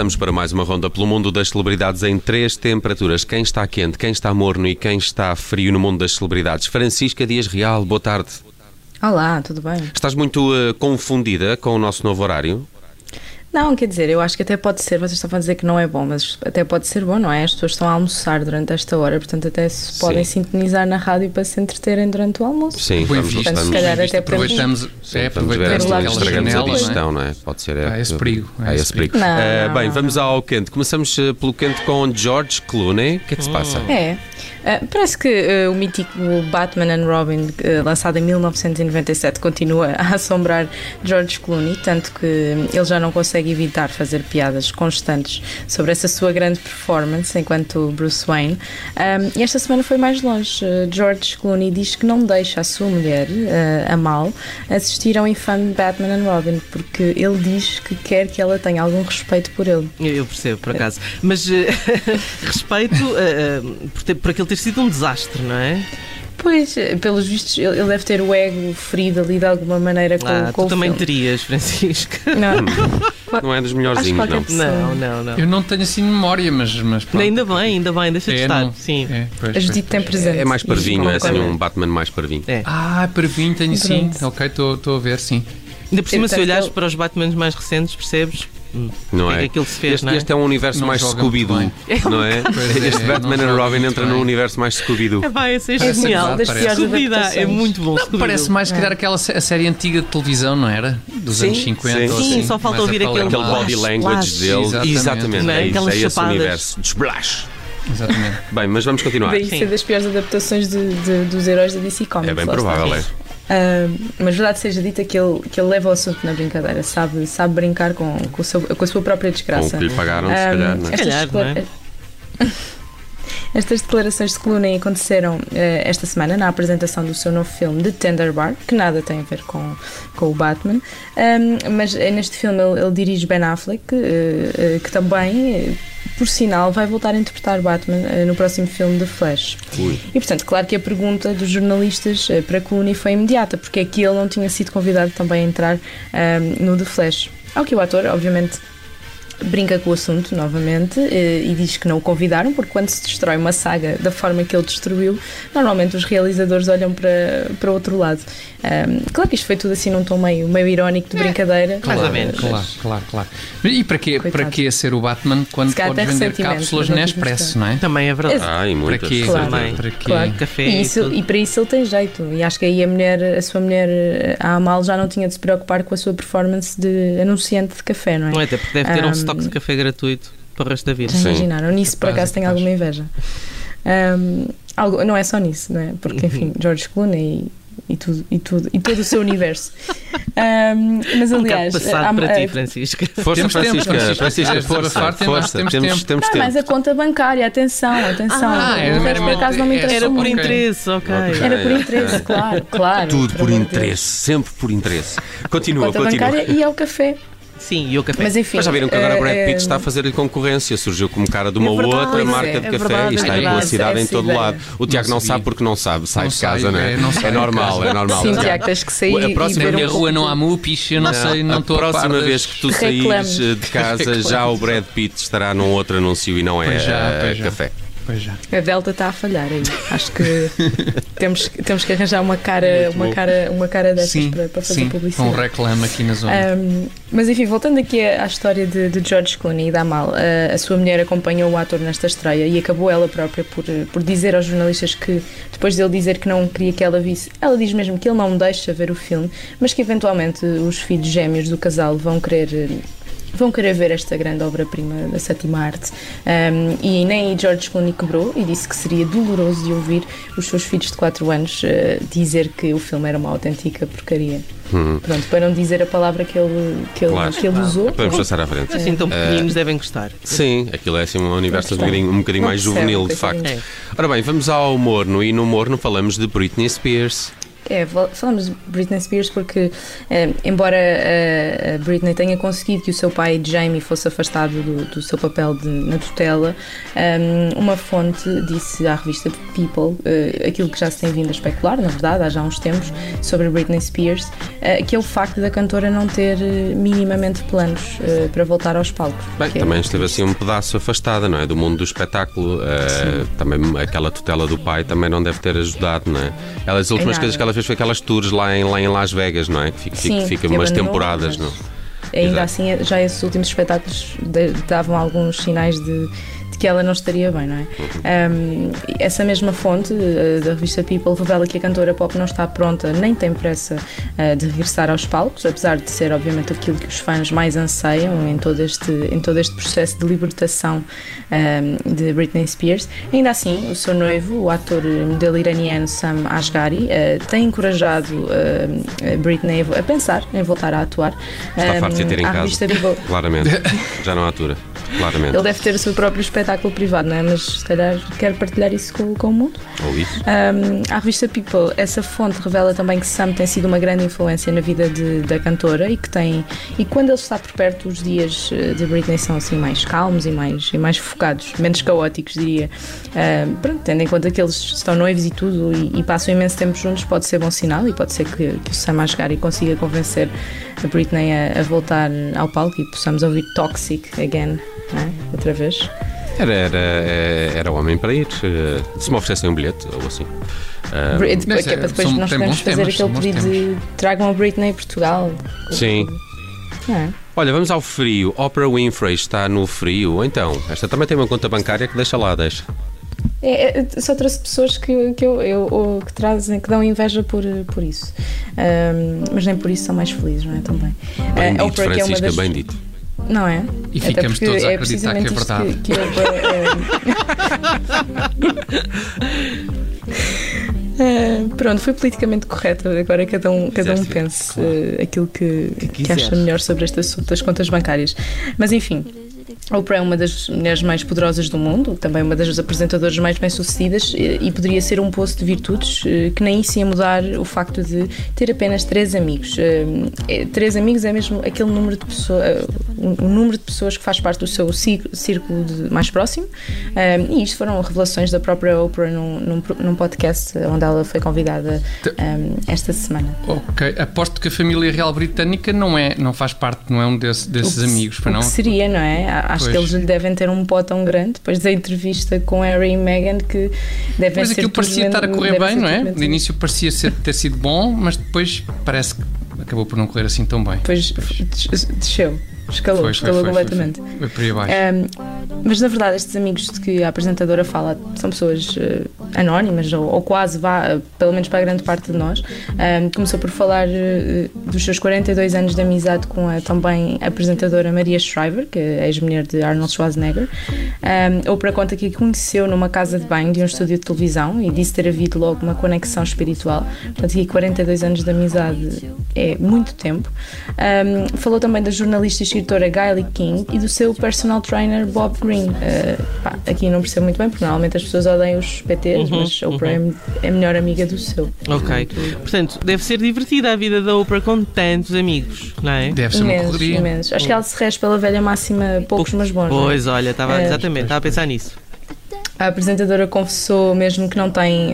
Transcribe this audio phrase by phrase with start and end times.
[0.00, 3.22] Estamos para mais uma ronda pelo mundo das celebridades em três temperaturas.
[3.22, 6.68] Quem está quente, quem está morno e quem está frio no mundo das celebridades.
[6.68, 8.30] Francisca Dias Real, boa tarde.
[9.02, 9.90] Olá, tudo bem?
[9.94, 12.66] Estás muito uh, confundida com o nosso novo horário?
[13.52, 15.76] Não, quer dizer, eu acho que até pode ser, vocês estavam a dizer que não
[15.78, 17.42] é bom, mas até pode ser bom, não é?
[17.42, 20.44] As pessoas estão a almoçar durante esta hora, portanto até se podem Sim.
[20.44, 22.78] sintonizar na rádio para se entreterem durante o almoço.
[22.78, 23.42] Sim, visto.
[23.42, 26.76] vamos, Se calhar até para aproveitamos, é, aproveitamos estragamos a janela, não é?
[26.76, 27.34] digestão, não é?
[27.44, 27.78] Pode ser.
[27.78, 29.18] Há esse perigo, Há esse perigo.
[29.18, 29.94] Não, Uh, não, bem, não.
[29.94, 30.70] vamos ao quente.
[30.70, 33.16] Começamos uh, pelo quente com George Clooney.
[33.16, 33.78] O que é que se passa?
[33.88, 34.16] É.
[34.64, 36.10] Ah, parece que ah, o mítico
[36.50, 40.66] Batman and Robin, ah, lançado em 1997, continua a assombrar
[41.04, 46.32] George Clooney, tanto que ele já não consegue evitar fazer piadas constantes sobre essa sua
[46.32, 48.58] grande performance enquanto Bruce Wayne.
[49.36, 50.64] E esta semana foi mais longe.
[50.90, 53.28] George Clooney diz que não deixa a sua mulher,
[53.88, 54.32] a Mal,
[54.68, 59.02] assistir ao infame Batman and Robin, porque ele diz que quer que ela tenha algum
[59.02, 59.88] respeito por ele.
[60.00, 61.00] Eu percebo, por acaso.
[61.22, 61.66] Mas eh,
[62.42, 65.82] respeito eh, eh, por, ter- por aquele ter sido um desastre, não é?
[66.38, 70.50] Pois, pelos vistos, ele deve ter o ego ferido ali de alguma maneira com, Ah,
[70.50, 70.98] com tu o também filme.
[70.98, 72.14] terias, Francisco.
[72.38, 74.56] Não, Não é dos melhorzinhos, não.
[74.56, 75.38] Não, não, não.
[75.38, 77.22] Eu não tenho assim memória, mas, mas pronto.
[77.22, 78.64] Ainda bem, ainda bem, deixa de É, estar.
[78.64, 79.06] não- Sim.
[79.10, 80.38] É, pois, A pois, Judite tem presente.
[80.38, 82.42] É mais parvinho, é assim um Batman mais parvinho.
[82.48, 82.62] É.
[82.64, 84.10] Ah, parvinho, tenho sim.
[84.22, 85.44] Ok, estou a ver, sim.
[85.92, 88.48] Ainda por cima, se olhares para os Batmans mais recentes, percebes
[89.12, 89.40] Não o que é é?
[89.40, 90.16] que aquilo se fez, este, não é?
[90.16, 91.56] este é um universo Não mais Scooby-Doo,
[92.08, 92.38] não é?
[92.38, 94.14] É, Este não Batman and Robin entra bem.
[94.14, 95.24] num universo mais Scooby-Doo.
[95.24, 96.36] É pá, esse é genial.
[96.74, 97.96] Scooby-Doo é muito bom.
[98.10, 100.98] Não, parece mais, se calhar, aquela sé- a série antiga de televisão, não era?
[101.08, 102.08] Dos Sim, anos 50 sim.
[102.12, 102.46] ou Sim, assim.
[102.46, 104.60] só falta ouvir aquele- Aquele body language dele.
[104.64, 104.90] Exatamente.
[104.92, 105.42] Exatamente.
[105.44, 105.60] Não é?
[105.62, 106.80] É, isso, Aquelas é esse universo.
[106.82, 107.46] Splash.
[107.90, 108.38] Exatamente.
[108.52, 109.30] Bem, mas vamos continuar.
[109.30, 112.30] Daí ser das piores adaptações de- de- dos heróis da DC Comics.
[112.30, 113.02] É bem provável, é.
[114.18, 117.54] Mas verdade seja dita que ele, que ele leva o assunto na brincadeira, sabe, sabe
[117.54, 119.76] brincar com, com, o seu- com a sua própria Com o desgraça.
[119.78, 120.96] que lhe pagaram, se Ah, calhar, não é?
[120.96, 121.64] calhar, não é?
[123.52, 127.90] Estas declarações de Clooney aconteceram eh, esta semana na apresentação do seu novo filme The
[127.90, 129.74] Tender Bar, que nada tem a ver com,
[130.14, 130.80] com o Batman,
[131.16, 135.76] Ahm, mas eh, neste filme ele, ele dirige Ben Affleck, eh, eh, que também,
[136.16, 139.58] por sinal, vai voltar a interpretar Batman eh, no próximo filme The Flash.
[139.78, 139.98] Ui.
[140.14, 143.84] E portanto, claro que a pergunta dos jornalistas eh, para Clooney foi imediata, porque é
[143.84, 145.78] que ele não tinha sido convidado também a entrar
[146.12, 147.30] ahm, no The Flash.
[147.54, 148.58] Ao que o ator, obviamente,
[149.44, 153.02] brinca com o assunto novamente eh, e diz que não o convidaram, porque quando se
[153.02, 155.18] destrói uma saga da forma que ele destruiu,
[155.54, 158.20] normalmente os realizadores olham para, para outro lado.
[158.62, 161.80] Ahm, claro que isto foi tudo assim num tom meio, meio irónico de brincadeira.
[161.86, 162.38] Mais ou menos.
[162.38, 163.28] Claro, claro, claro.
[163.64, 164.32] E para quê, Coitado.
[164.32, 167.66] para quê ser o Batman quando Se calhar podes tem vender cápsulas Nespresso, tive não
[167.68, 167.76] é?
[167.76, 168.40] Também é verdade.
[168.42, 169.08] Ai, Para muitas.
[169.08, 169.22] quê?
[169.24, 169.44] Claro.
[169.50, 169.74] Também.
[169.74, 170.04] Para quê?
[170.04, 170.32] Claro.
[170.32, 171.14] Café E, e isso- tudo.
[171.14, 172.28] e para isso ele tem jeito.
[172.32, 175.26] E acho que aí a mulher, a sua mulher, eh, a Amal, já não tinha
[175.26, 178.30] de se preocupar com a sua performance de anunciante de café, não é?
[178.32, 178.44] Não é?
[178.44, 181.12] Até porque deve ter um Ahm, estoque de café gratuito para o resto da vida.
[181.14, 181.70] Já imaginaram?
[181.70, 182.58] Nisso, por acaso, tenho capaz.
[182.60, 183.04] alguma inveja.
[183.86, 185.94] Ahm, algo, não é só nisso, não é?
[186.00, 187.46] Porque, enfim, George Clooney
[187.92, 189.72] e, tudo, e, tudo, e todo o seu universo.
[191.16, 193.04] Mas, Um bocado aliás, passado há- para ti, Francisco.
[193.22, 193.92] Força, Temos tempo, Francisca.
[193.92, 194.16] Francisco.
[194.16, 195.12] Francisca, força.
[195.12, 195.58] Força.
[195.58, 196.04] temos Temos tempo.
[196.06, 196.44] temos Não, tempo.
[196.44, 198.48] mas a conta bancária, atenção, atenção.
[198.50, 201.14] Ah, era por acaso, não me interessa Era por interesse, ok.
[201.42, 203.08] Era por interesse, claro, claro.
[203.10, 204.02] Tudo por interesse.
[204.02, 205.18] Sempre por interesse.
[205.50, 206.26] Continua, Conta continua.
[206.28, 207.16] bancária e ao café.
[207.60, 208.22] Sim, e o café.
[208.22, 208.56] Mas enfim.
[208.56, 210.76] Mas já viram que agora o Brad eh, Pitt está a fazer-lhe concorrência.
[210.76, 213.12] Surgiu como cara de uma É verdade, outra pois marca é, de é café verdade,
[213.12, 214.38] e está é aí pela verdade, cidade em todo ideia.
[214.40, 214.58] lado.
[214.78, 216.06] O Tiago não, Não sabe porque não sabe.
[216.08, 216.92] Sai Não de casa, sei, não é?
[216.94, 218.22] é, não É normal, é normal.
[218.22, 218.64] Sim, Tiago.
[218.64, 221.12] Tens que sair A e próxima um minha pouco rua não há mupis, eu não,
[221.14, 224.46] sei, não a estou a par próxima vez que tu saíres eh, de casa, já
[224.46, 227.44] o Brad Pitt estará num outro anúncio e não é Pois já, eh, pois já.
[227.44, 227.72] café.
[228.06, 228.34] Pois já.
[228.52, 229.62] A Delta está a falhar aí.
[229.90, 230.50] Acho que
[231.16, 234.80] temos, temos que arranjar uma cara, uma cara, uma cara dessas Sim, para, para fazer
[234.82, 235.28] sim, publicidade.
[235.28, 236.32] um reclame aqui na zona.
[236.56, 240.12] Um, mas enfim, voltando aqui à à história de, de George Clooney e da Amal,
[240.14, 243.84] a, a sua mulher acompanhou o ator nesta estreia e acabou ela própria por, eh,
[243.92, 247.56] por dizer aos jornalistas que, depois dele dizer que não queria que ela visse, ela
[247.56, 251.48] diz mesmo que ele não deixa ver o filme, mas que eventualmente os filhos gêmeos
[251.48, 252.68] do casal vão querer eh,
[253.34, 255.92] vão querer ver esta grande obra-prima da sétima arte.
[256.26, 260.02] Um, e nem George Clooney quebrou e disse que seria doloroso de ouvir
[260.36, 264.40] os seus filhos de 4 anos uh, dizer que o filme era uma autêntica porcaria.
[264.72, 265.00] Hum.
[265.00, 267.32] Pronto, para não dizer a palavra que ele, que ele, claro.
[267.32, 267.86] que ele usou.
[267.86, 268.74] Podemos passar à frente.
[268.74, 270.12] Assim, tão pequeninos uh, devem gostar.
[270.22, 273.44] Sim, aquilo é assim um universo um bocadinho, um bocadinho mais juvenil, de facto.
[273.44, 273.58] É.
[273.98, 277.32] Ora bem, vamos ao morno e no morno falamos de Britney Spears.
[277.68, 279.70] É, falamos de Britney Spears porque,
[280.08, 284.84] eh, embora a, a, Britney tenha conseguido que o seu pai, Jamie, fosse afastado do,
[284.86, 286.56] do seu papel de, na tutela,
[286.96, 291.28] um, ehm, uma fonte disse à revista People uh, aquilo que já se tem vindo
[291.28, 292.92] a especular, na verdade, há já uns tempos,
[293.22, 296.38] sobre Britney Spears, uh, que é o facto da cantora não ter
[296.74, 299.24] minimamente planos uh, para voltar aos palcos.
[299.38, 301.46] Bem, é também é esteve assim um pedaço afastada, não é?
[301.46, 302.60] Do mundo do espetáculo.
[303.38, 306.32] também aquela tutela do pai também não deve ter ajudado, não é?
[306.66, 308.88] Ela, as últimas é coisas que ela fez foi aquelas tours lá em, lá em
[308.88, 309.70] Las Vegas, não é?
[309.70, 311.52] Que fica, Sim, fica umas temporadas, não?
[312.12, 312.40] Ainda Exato.
[312.40, 314.16] assim, já esses últimos espetáculos
[314.66, 316.08] davam alguns sinais de
[316.60, 318.28] que ela não estaria bem, não é?
[318.28, 322.46] Um, essa mesma fonte uh, da revista People revela que a cantora pop não está
[322.46, 326.86] pronta nem tem pressa uh, de regressar aos palcos, apesar de ser obviamente aquilo que
[326.86, 330.84] os fãs mais anseiam em todo este, em todo este processo de libertação
[331.32, 332.86] um, de Britney Spears.
[333.10, 338.28] Ainda assim, o seu noivo, o ator modelo iraniano Sam Asghari, uh, tem encorajado
[339.20, 341.14] Britney a pensar em voltar a atuar.
[341.56, 342.66] Está um, farto de ter em casa,
[343.06, 343.48] claramente,
[344.04, 344.69] já não atura.
[344.98, 345.34] Claramente.
[345.34, 347.22] Ele deve ter o seu próprio espetáculo privado, não é?
[347.22, 349.60] Mas se calhar quer partilhar isso com, com o mundo.
[349.84, 350.20] Ou isso.
[350.20, 354.52] Um, a revista People, essa fonte revela também que Sam tem sido uma grande influência
[354.52, 356.44] na vida de, da cantora e que tem.
[356.78, 360.26] E quando ele está por perto, os dias eh, de Britney são assim mais calmos
[360.26, 362.70] e mais, e mais focados, menos caóticos, diria.
[363.14, 366.56] Um, pronto, tendo em conta que eles estão noivos e tudo e, e, passam imenso
[366.56, 369.30] tempo juntos, pode ser bom sinal e pode ser que, que o Sam a chegar
[369.30, 370.28] e consiga convencer
[370.82, 374.58] a Britney a, a voltar ao palco e possamos ouvir Toxic again
[374.96, 375.32] é?
[375.32, 375.88] outra vez.
[376.38, 378.26] Era, era, eh, era homem para ir.
[378.42, 380.24] Eh, se me oferecessem um bilhete ou assim.
[380.24, 384.32] Um, é, depois, é, depois são, nós podemos fazer temas, aquele pedido de tragam a
[384.32, 385.30] Britney em Portugal.
[385.70, 386.06] Sim.
[386.88, 387.08] É.
[387.36, 388.34] Olha, vamos ao frio.
[388.36, 390.24] Oprah Winfrey está no frio.
[390.24, 392.64] Então, esta também tem uma conta bancária que deixa lá, deixa.
[393.42, 397.44] É, é só trouxe pessoas que, que, eu, eu, que trazem, que dão inveja por,
[397.72, 398.12] por isso.
[398.58, 400.60] Um, mas nem por isso são mais felizes, não é?
[400.60, 400.94] Também.
[401.34, 402.36] Bem dito, Francisca, é uma das...
[402.36, 402.89] bem dito.
[403.30, 403.64] Não é?
[403.92, 405.72] E ficamos todos a é acreditar que é verdade.
[405.74, 405.98] Que, que eu,
[410.98, 412.88] é, pronto, foi politicamente correto.
[412.88, 414.68] Agora cada um, cada um pense claro.
[414.68, 418.16] uh, aquilo que, que, que acha melhor sobre este assunto das contas bancárias.
[418.58, 419.04] Mas enfim,
[419.70, 424.14] Oprah é uma das mulheres mais poderosas do mundo, também uma das apresentadoras mais bem-sucedidas
[424.16, 427.82] e poderia ser um poço de virtudes eh, que nem isso ia mudar o facto
[427.82, 429.56] de ter apenas três amigos.
[429.58, 429.84] Eh,
[430.28, 432.66] é, três amigos é mesmo aquele número de pessoas,
[432.96, 436.46] o número de pessoas que faz parte do seu círculo mais próximo
[437.28, 441.82] e isto foram revelações da própria Oprah num, num, num podcast onde ela foi convidada
[442.66, 443.34] esta semana.
[443.46, 447.16] Ok, aposto que a família real britânica não é, não faz parte, não é um
[447.16, 448.42] desse, desses o, amigos, para não?
[448.42, 449.28] seria, não é?
[449.28, 449.72] Acho pois.
[449.72, 452.96] que eles lhe devem ter um pó tão grande depois da entrevista com Harry e
[452.96, 453.70] Meghan que
[454.18, 454.54] devem pois ser.
[454.54, 456.02] aquilo parecia estar a correr bem, não é?
[456.02, 459.22] No início parecia ser, ter sido bom, mas depois parece que
[459.60, 460.76] acabou por não correr assim tão bem.
[460.76, 461.12] Depois
[461.98, 462.38] desceu
[462.70, 464.00] escalou, foi, escalou foi, completamente.
[464.00, 464.74] Foi, foi, por abaixo.
[464.94, 469.92] Um, mas na verdade, estes amigos de que a apresentadora fala são pessoas uh, anónimas,
[469.92, 472.40] ou, ou, quase vá, uh, pelo menos para a grande parte de nós.
[472.40, 477.92] Um, começou por falar uh, dos seus 42 anos de amizade com a também apresentadora
[477.92, 480.48] Maria Shriver, que é ex-mulher de Arnold Schwarzenegger.
[481.48, 484.62] Um, para conta que a conheceu numa casa de banho de um estúdio de televisão
[484.62, 486.86] e disse ter havido logo uma conexão espiritual.
[487.02, 490.30] Portanto, aqui 42 anos de amizade é muito tempo.
[491.34, 495.68] Falou também da jornalista e escritora Gayle King e do seu personal trainer Bob Green.
[495.68, 499.40] Uh, pá, aqui não percebo muito bem, porque normalmente as pessoas odeiam os PTs, uhum,
[499.40, 500.14] mas a Oprah uhum.
[500.42, 501.50] é a melhor amiga do seu.
[501.68, 502.08] Ok.
[502.40, 506.12] Portanto, deve ser divertida a vida da Oprah com tantos amigos, não é?
[506.12, 506.98] Deve ser imensos, uma correria.
[506.98, 507.32] Imensos.
[507.32, 509.66] Acho que ela se rege pela velha máxima poucos, mas bons.
[509.66, 509.68] É?
[509.68, 511.89] Pois, olha, estava, uh, exatamente, estava a pensar nisso.
[512.60, 514.92] A apresentadora confessou mesmo que não tem uh,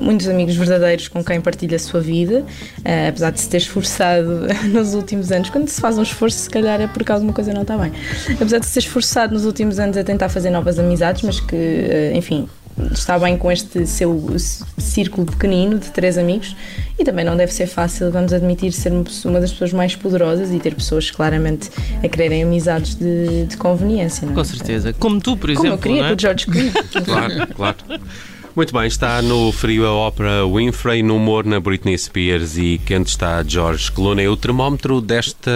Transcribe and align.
muitos 0.00 0.28
amigos 0.28 0.54
verdadeiros 0.54 1.08
com 1.08 1.24
quem 1.24 1.40
partilha 1.40 1.74
a 1.74 1.78
sua 1.80 2.00
vida, 2.00 2.44
uh, 2.44 3.08
apesar 3.08 3.32
de 3.32 3.40
se 3.40 3.48
ter 3.48 3.56
esforçado 3.56 4.46
nos 4.72 4.94
últimos 4.94 5.32
anos. 5.32 5.50
Quando 5.50 5.66
se 5.66 5.80
faz 5.80 5.98
um 5.98 6.02
esforço, 6.02 6.38
se 6.38 6.48
calhar 6.48 6.80
é 6.80 6.86
porque 6.86 7.10
alguma 7.10 7.32
coisa 7.32 7.52
não 7.52 7.62
está 7.62 7.76
bem. 7.76 7.92
Apesar 8.34 8.60
de 8.60 8.66
se 8.66 8.74
ter 8.74 8.78
esforçado 8.78 9.34
nos 9.34 9.44
últimos 9.44 9.80
anos 9.80 9.96
a 9.96 10.04
tentar 10.04 10.28
fazer 10.28 10.50
novas 10.50 10.78
amizades, 10.78 11.22
mas 11.22 11.40
que, 11.40 11.56
uh, 11.56 12.16
enfim, 12.16 12.48
está 12.92 13.18
bem 13.18 13.36
com 13.36 13.50
este 13.50 13.86
seu 13.86 14.36
círculo 14.78 15.26
pequenino 15.26 15.78
de 15.78 15.90
três 15.90 16.16
amigos 16.18 16.56
e 16.98 17.04
também 17.04 17.24
não 17.24 17.36
deve 17.36 17.52
ser 17.52 17.66
fácil, 17.66 18.10
vamos 18.10 18.32
admitir, 18.32 18.72
ser 18.72 18.92
uma 18.92 19.40
das 19.40 19.52
pessoas 19.52 19.72
mais 19.72 19.96
poderosas 19.96 20.52
e 20.52 20.58
ter 20.58 20.74
pessoas 20.74 21.10
claramente 21.10 21.70
a 22.02 22.08
quererem 22.08 22.42
amizades 22.42 22.94
de, 22.94 23.46
de 23.46 23.56
conveniência. 23.56 24.26
Não? 24.26 24.32
É? 24.32 24.36
Com 24.36 24.44
certeza. 24.44 24.92
Como 24.92 25.20
tu, 25.20 25.36
por 25.36 25.50
exemplo. 25.50 25.78
Como 25.78 25.78
eu 25.78 25.78
queria 25.78 26.04
é? 26.04 26.08
com 26.08 26.14
o 26.14 26.20
George 26.20 26.46
Clooney. 26.46 26.72
claro, 27.04 27.54
claro. 27.54 27.76
Muito 28.54 28.74
bem, 28.74 28.86
está 28.86 29.22
no 29.22 29.52
frio 29.52 29.86
a 29.86 29.92
ópera 29.92 30.44
Winfrey, 30.44 31.04
no 31.04 31.16
humor 31.16 31.46
na 31.46 31.60
Britney 31.60 31.96
Spears 31.96 32.56
e 32.56 32.80
quente 32.84 33.10
está 33.10 33.42
George 33.44 33.92
Clooney. 33.92 34.26
O 34.26 34.36
termómetro 34.36 35.00
desta 35.00 35.50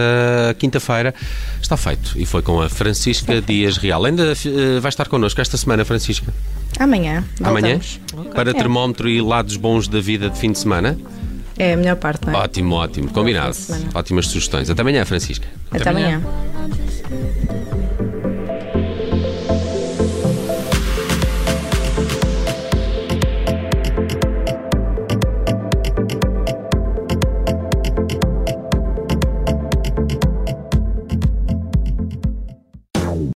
quinta-feira 0.59 1.12
está 1.61 1.76
feito 1.76 2.12
e 2.16 2.25
foi 2.25 2.40
com 2.40 2.62
a 2.62 2.69
Francisca 2.69 3.40
Dias 3.43 3.76
Real. 3.76 4.04
Ainda 4.04 4.33
uh, 4.33 4.81
vai 4.81 4.88
estar 4.88 5.09
connosco 5.09 5.40
esta 5.40 5.57
semana, 5.57 5.85
Francisca? 5.85 6.33
Amanhã. 6.78 7.25
Amanhã? 7.43 7.81
Okay. 8.12 8.33
Para 8.33 8.50
é. 8.50 8.54
termómetro 8.54 9.09
e 9.09 9.21
lados 9.21 9.57
bons 9.57 9.88
da 9.88 10.00
vida 10.00 10.28
de 10.31 10.38
fim 10.38 10.52
de 10.52 10.59
semana? 10.59 10.99
É 11.57 11.75
a 11.75 11.76
melhor 11.76 11.97
parte, 11.97 12.26
não 12.26 12.35
é? 12.35 12.37
Ótimo, 12.38 12.75
ótimo. 12.75 13.11
Combinado. 13.11 13.57
Ótimas 13.95 14.26
sugestões. 14.26 14.69
Até 14.69 14.83
amanhã, 14.83 15.04
Francisca. 15.04 15.47
Até, 15.71 15.83
Até 15.83 15.90
amanhã. 15.90 16.23
amanhã. 16.23 17.84